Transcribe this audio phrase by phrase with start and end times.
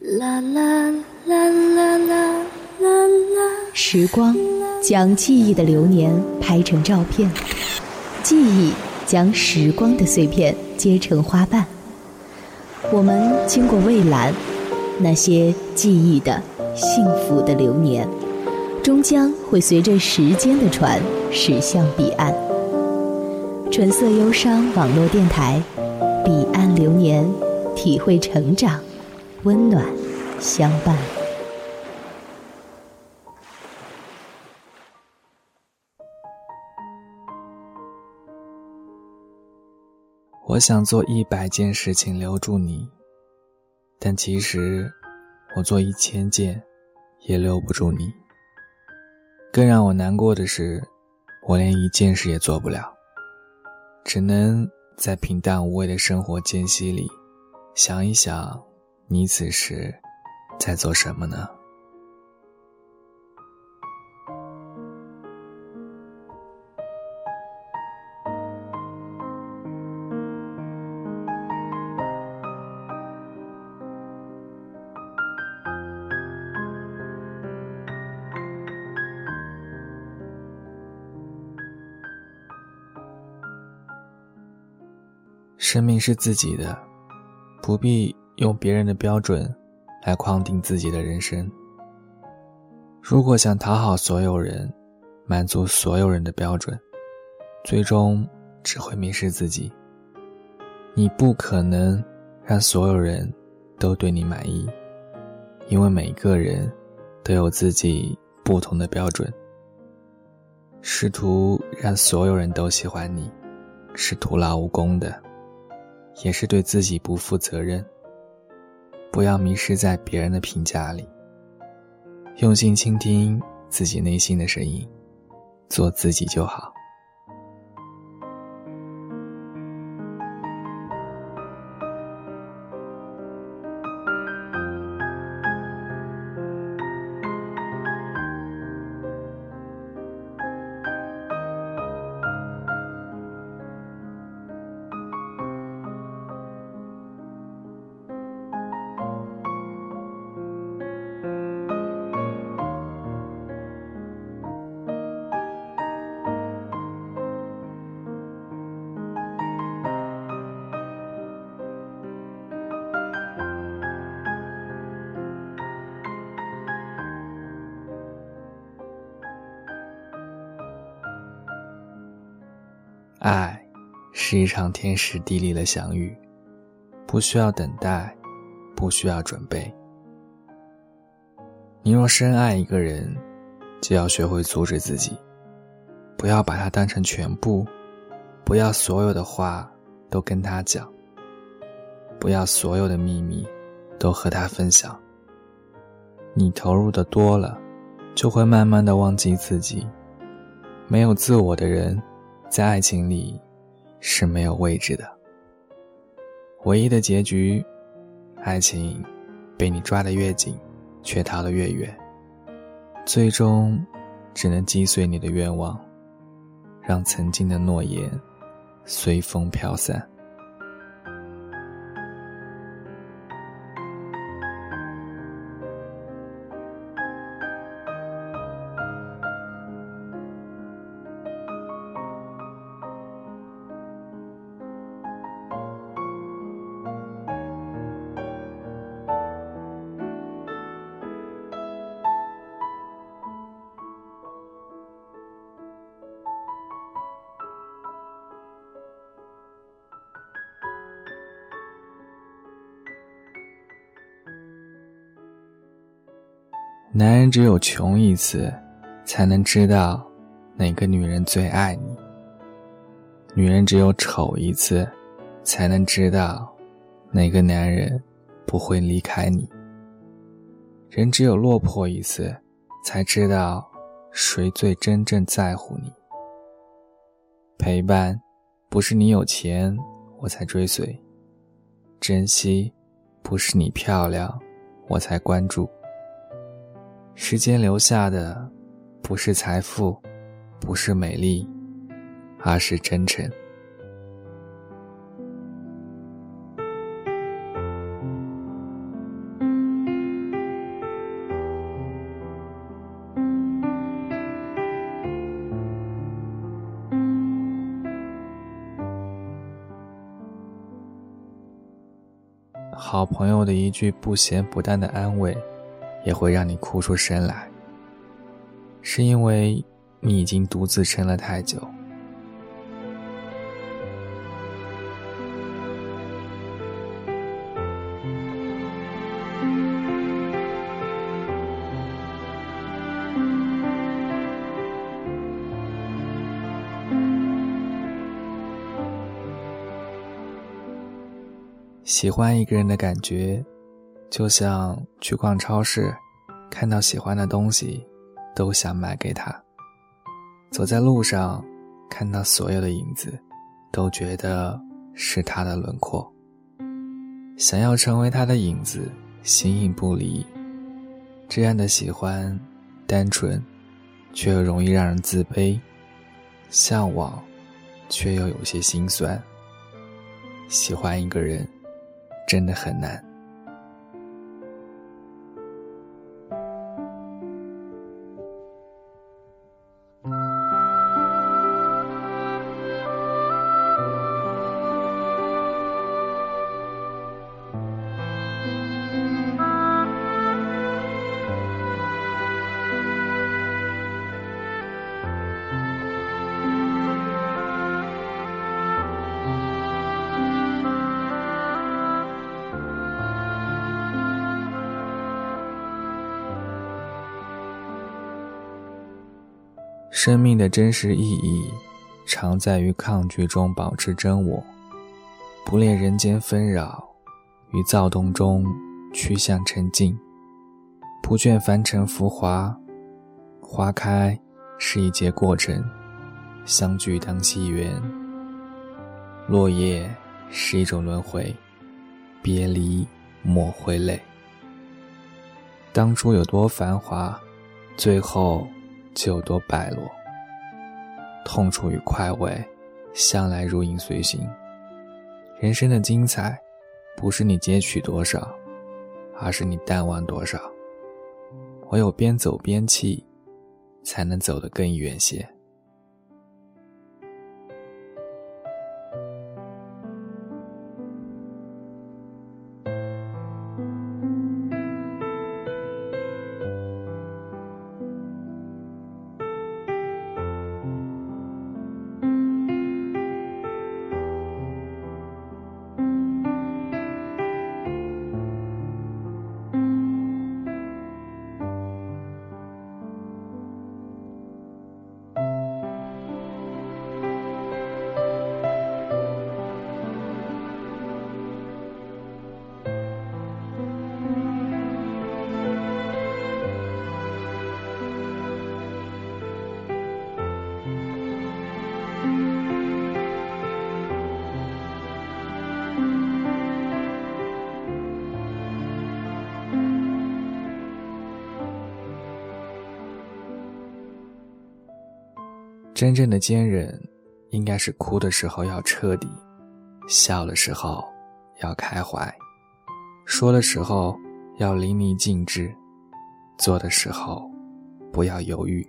[0.00, 0.90] 啦啦
[1.26, 3.52] 啦啦啦啦啦。
[3.74, 4.34] 时光
[4.82, 7.30] 将记忆的流年拍成照片，
[8.22, 8.72] 记忆
[9.04, 11.66] 将时光的碎片结成花瓣。
[12.90, 14.32] 我们经过蔚蓝，
[14.98, 16.42] 那些记忆的、
[16.74, 18.08] 幸福的流年，
[18.82, 20.98] 终将会随着时间的船
[21.30, 22.34] 驶向彼岸。
[23.70, 25.62] 纯色忧伤网络电台，
[26.24, 27.22] 彼岸流年，
[27.76, 28.80] 体会成长，
[29.42, 29.82] 温暖
[30.38, 30.94] 相伴。
[40.46, 42.86] 我想做一百件事情留住你，
[43.98, 44.92] 但其实
[45.56, 46.62] 我做一千件
[47.20, 48.12] 也留不住你。
[49.50, 50.82] 更让我难过的是，
[51.48, 52.92] 我连一件事也做不了，
[54.04, 57.08] 只能在平淡无味的生活间隙里，
[57.74, 58.62] 想一想
[59.12, 59.92] 你此时
[60.56, 61.48] 在做什么呢？
[85.58, 86.78] 生命是自己的，
[87.60, 89.54] 不必用别人的标准
[90.04, 91.50] 来框定自己的人生。
[93.02, 94.72] 如果想讨好所有人，
[95.26, 96.78] 满足所有人的标准，
[97.64, 98.26] 最终
[98.62, 99.72] 只会迷失自己。
[100.94, 102.02] 你不可能
[102.44, 103.32] 让所有人
[103.78, 104.68] 都对你满意，
[105.68, 106.70] 因为每个人
[107.22, 109.32] 都有自己不同的标准。
[110.82, 113.30] 试图让所有人都喜欢你，
[113.94, 115.14] 是徒劳无功的。
[116.24, 117.82] 也是对自己不负责任。
[119.12, 121.08] 不要迷失在别人的评价里，
[122.36, 124.88] 用心倾听自己内心的声音，
[125.68, 126.72] 做自己就好。
[173.20, 173.62] 爱，
[174.12, 176.16] 是一场天时地利的相遇，
[177.06, 178.16] 不需要等待，
[178.74, 179.70] 不需要准备。
[181.82, 183.14] 你若深爱一个人，
[183.82, 185.14] 就要学会阻止自己，
[186.16, 187.66] 不要把他当成全部，
[188.42, 189.70] 不要所有的话
[190.08, 190.90] 都跟他讲，
[192.18, 193.46] 不要所有的秘密
[193.98, 194.98] 都和他分享。
[196.32, 197.58] 你投入的多了，
[198.14, 199.86] 就会慢慢的忘记自己，
[200.88, 202.02] 没有自我的人。
[202.50, 203.40] 在爱情里，
[204.00, 205.08] 是没有位置的。
[206.64, 207.64] 唯一的结局，
[208.42, 209.00] 爱情
[209.56, 210.58] 被你抓得越紧，
[211.00, 211.96] 却逃得越远，
[213.06, 213.80] 最终
[214.34, 215.78] 只能击碎你的愿望，
[216.82, 218.10] 让曾经的诺言
[218.84, 220.04] 随风飘散。
[257.00, 258.52] 男人只有穷一次，
[259.06, 260.06] 才能知道
[260.54, 261.96] 哪个女人最爱你；
[263.34, 264.86] 女人只有丑一次，
[265.42, 266.54] 才能知道
[267.10, 267.98] 哪个男人
[268.46, 269.48] 不会离开你；
[270.90, 272.36] 人只有落魄一次，
[272.84, 273.66] 才知道
[274.12, 275.90] 谁最真正在乎你。
[277.56, 278.20] 陪伴，
[278.68, 279.74] 不是你有钱
[280.18, 280.84] 我才追随；
[281.98, 282.70] 珍惜，
[283.22, 284.38] 不是你漂亮
[284.86, 285.66] 我才关注。
[287.22, 288.50] 时间留下的
[289.02, 289.94] 不是财富
[290.58, 291.46] 不是美丽
[292.38, 293.30] 而是真诚。
[312.74, 315.36] 好朋友的一句不咸不淡的安慰
[316.04, 317.48] 也会让你哭出声来。
[318.82, 319.64] 是因为
[320.00, 321.60] 你已经独自撑了太久。
[342.00, 343.44] 喜欢一个人的感觉，
[344.10, 345.94] 就像去逛超市，
[346.50, 347.86] 看到喜欢的东西，
[348.34, 349.30] 都想买给他；
[350.50, 351.44] 走在路上，
[351.88, 353.16] 看到所有的影子，
[353.70, 354.60] 都觉得
[354.94, 356.12] 是他的轮廓。
[357.36, 358.90] 想要成为他的影子，
[359.22, 360.26] 形影不离。
[361.28, 362.38] 这样的喜欢，
[362.86, 363.40] 单纯，
[364.12, 365.58] 却又容易让人自卑；
[366.50, 367.22] 向往，
[367.88, 369.22] 却又有些心酸。
[370.48, 371.48] 喜欢一个人。
[372.28, 373.04] 真的很难。
[410.02, 411.44] 生命的真实意义，
[412.06, 414.42] 常在于抗拒中保持真我，
[415.44, 416.82] 不恋人间纷扰，
[417.52, 418.42] 于躁动中
[418.94, 419.94] 趋向沉静，
[421.02, 422.58] 不倦凡尘浮华。
[423.42, 424.18] 花开
[424.56, 425.62] 是一节过程，
[426.46, 427.70] 相聚当惜缘；
[429.28, 429.86] 落叶
[430.30, 431.36] 是一种轮回，
[432.22, 432.88] 别离
[433.20, 434.00] 莫挥泪。
[435.74, 437.20] 当初有多繁华，
[437.76, 438.48] 最后。
[438.94, 439.90] 就有多败落，
[441.24, 442.42] 痛楚与快慰，
[442.92, 444.28] 向来如影随形。
[445.40, 446.38] 人生的精彩，
[446.96, 448.34] 不是你截取多少，
[449.18, 450.38] 而是你淡忘多少。
[451.70, 453.04] 唯有边走边弃，
[453.82, 455.26] 才能走得更远些。
[515.80, 516.78] 真正的坚韧，
[517.30, 519.08] 应该是哭的时候要彻底，
[519.88, 520.84] 笑的时候
[521.40, 522.14] 要开怀，
[523.06, 523.98] 说的时候
[524.36, 525.50] 要淋漓尽致，
[526.36, 527.26] 做的时候
[527.90, 528.62] 不要犹豫。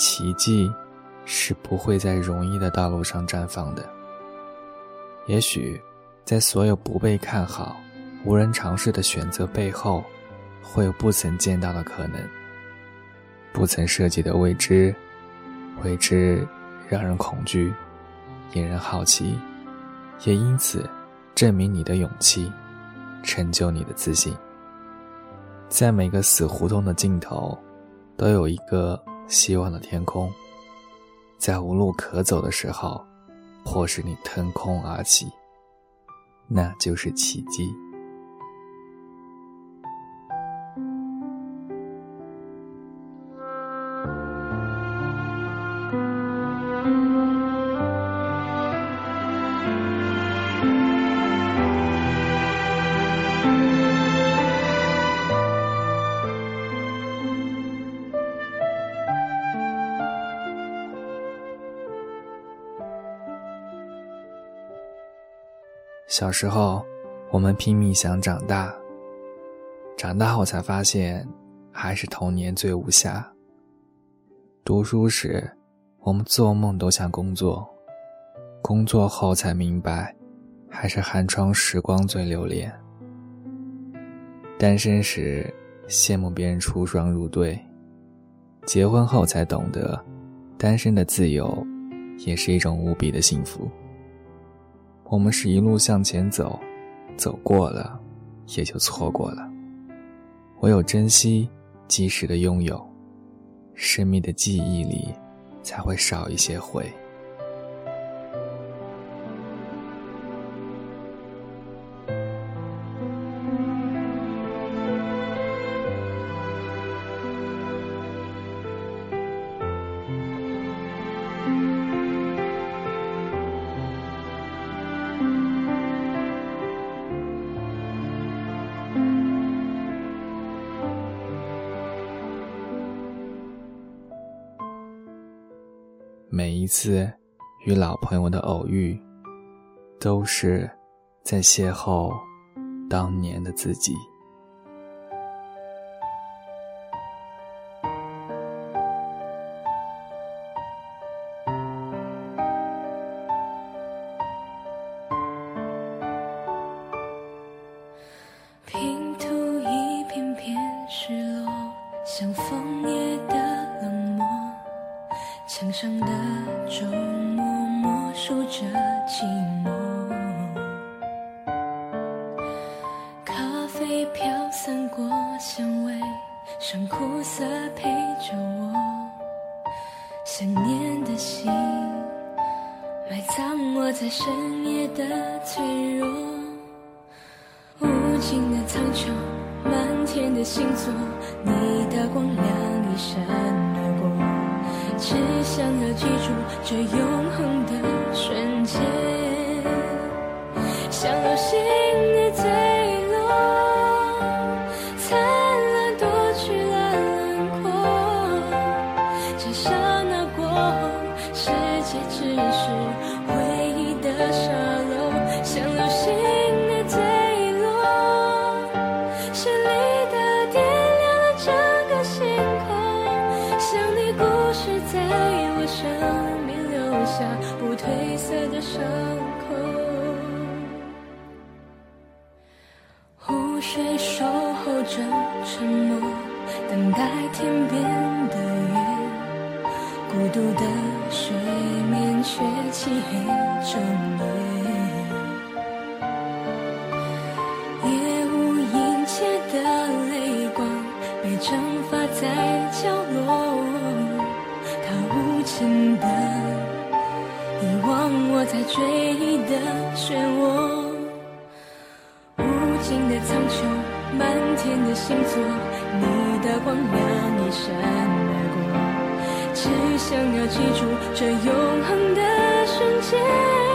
[0.00, 0.72] 奇迹
[1.26, 3.86] 是不会在容易的道路上绽放的。
[5.26, 5.78] 也许，
[6.24, 7.76] 在所有不被看好、
[8.24, 10.02] 无人尝试的选择背后，
[10.62, 12.18] 会有不曾见到的可能，
[13.52, 14.94] 不曾涉及的未知。
[15.84, 16.48] 未知
[16.88, 17.72] 让人恐惧，
[18.54, 19.38] 引人好奇，
[20.24, 20.88] 也因此
[21.34, 22.50] 证明你的勇气，
[23.22, 24.34] 成就你的自信。
[25.68, 27.58] 在每个死胡同的尽头，
[28.16, 28.98] 都有一个。
[29.30, 30.30] 希望的天空，
[31.38, 33.00] 在无路可走的时候，
[33.64, 35.30] 迫使你腾空而起，
[36.48, 37.72] 那就是奇迹。
[66.10, 66.84] 小时候，
[67.30, 68.74] 我们拼命想长大，
[69.96, 71.24] 长大后才发现，
[71.70, 73.22] 还是童年最无暇。
[74.64, 75.48] 读书时，
[76.00, 77.64] 我们做梦都想工作，
[78.60, 80.12] 工作后才明白，
[80.68, 82.72] 还是寒窗时光最留恋。
[84.58, 85.48] 单身时，
[85.86, 87.56] 羡慕别人出双入对，
[88.66, 90.04] 结婚后才懂得，
[90.58, 91.64] 单身的自由，
[92.26, 93.70] 也是一种无比的幸福。
[95.10, 96.56] 我们是一路向前走，
[97.16, 97.98] 走过了，
[98.56, 99.50] 也就错过了。
[100.60, 101.50] 唯有珍惜
[101.88, 102.80] 及时的拥有，
[103.74, 105.08] 生命的记忆里
[105.64, 106.88] 才会少一些悔。
[136.70, 137.12] 次
[137.66, 138.96] 与老朋友的偶遇，
[139.98, 140.70] 都是
[141.24, 142.12] 在邂逅
[142.88, 143.92] 当年的自己。
[174.94, 175.92] 过香味，
[176.58, 177.44] 剩苦涩
[177.76, 178.72] 陪着我。
[180.24, 181.50] 想念的心
[183.10, 184.26] 埋葬我在深
[184.64, 185.64] 夜的脆
[185.96, 186.08] 弱，
[187.80, 187.86] 无
[188.18, 189.08] 尽的苍穹，
[189.64, 190.92] 满天的星座，
[191.42, 191.50] 你
[191.86, 192.44] 的光亮
[192.92, 193.20] 一闪
[193.76, 194.10] 而过。
[194.98, 196.32] 只想要记住
[196.62, 197.72] 这永恒的
[198.12, 198.80] 瞬间，
[228.30, 228.80] 色的伤
[229.40, 229.44] 口。
[233.16, 235.02] 湖水守候着
[235.44, 235.98] 沉默，
[236.70, 237.82] 等待天边
[238.28, 238.36] 的
[238.70, 238.74] 月。
[240.12, 240.62] 孤独的
[241.10, 241.34] 水
[241.90, 243.18] 面却漆黑
[243.68, 243.82] 整
[244.20, 244.22] 夜，
[258.08, 258.80] 我在追
[259.14, 259.52] 忆的
[259.94, 260.42] 漩涡，
[262.38, 262.42] 无
[262.82, 263.54] 尽的苍穹，
[264.16, 264.20] 满
[264.56, 265.36] 天的星座，
[265.98, 266.04] 你
[266.40, 266.96] 的光亮
[267.36, 268.58] 一闪而过，
[269.54, 269.60] 只
[269.98, 270.80] 想要记住
[271.14, 271.48] 这永
[271.84, 272.20] 恒的
[272.66, 273.69] 瞬间。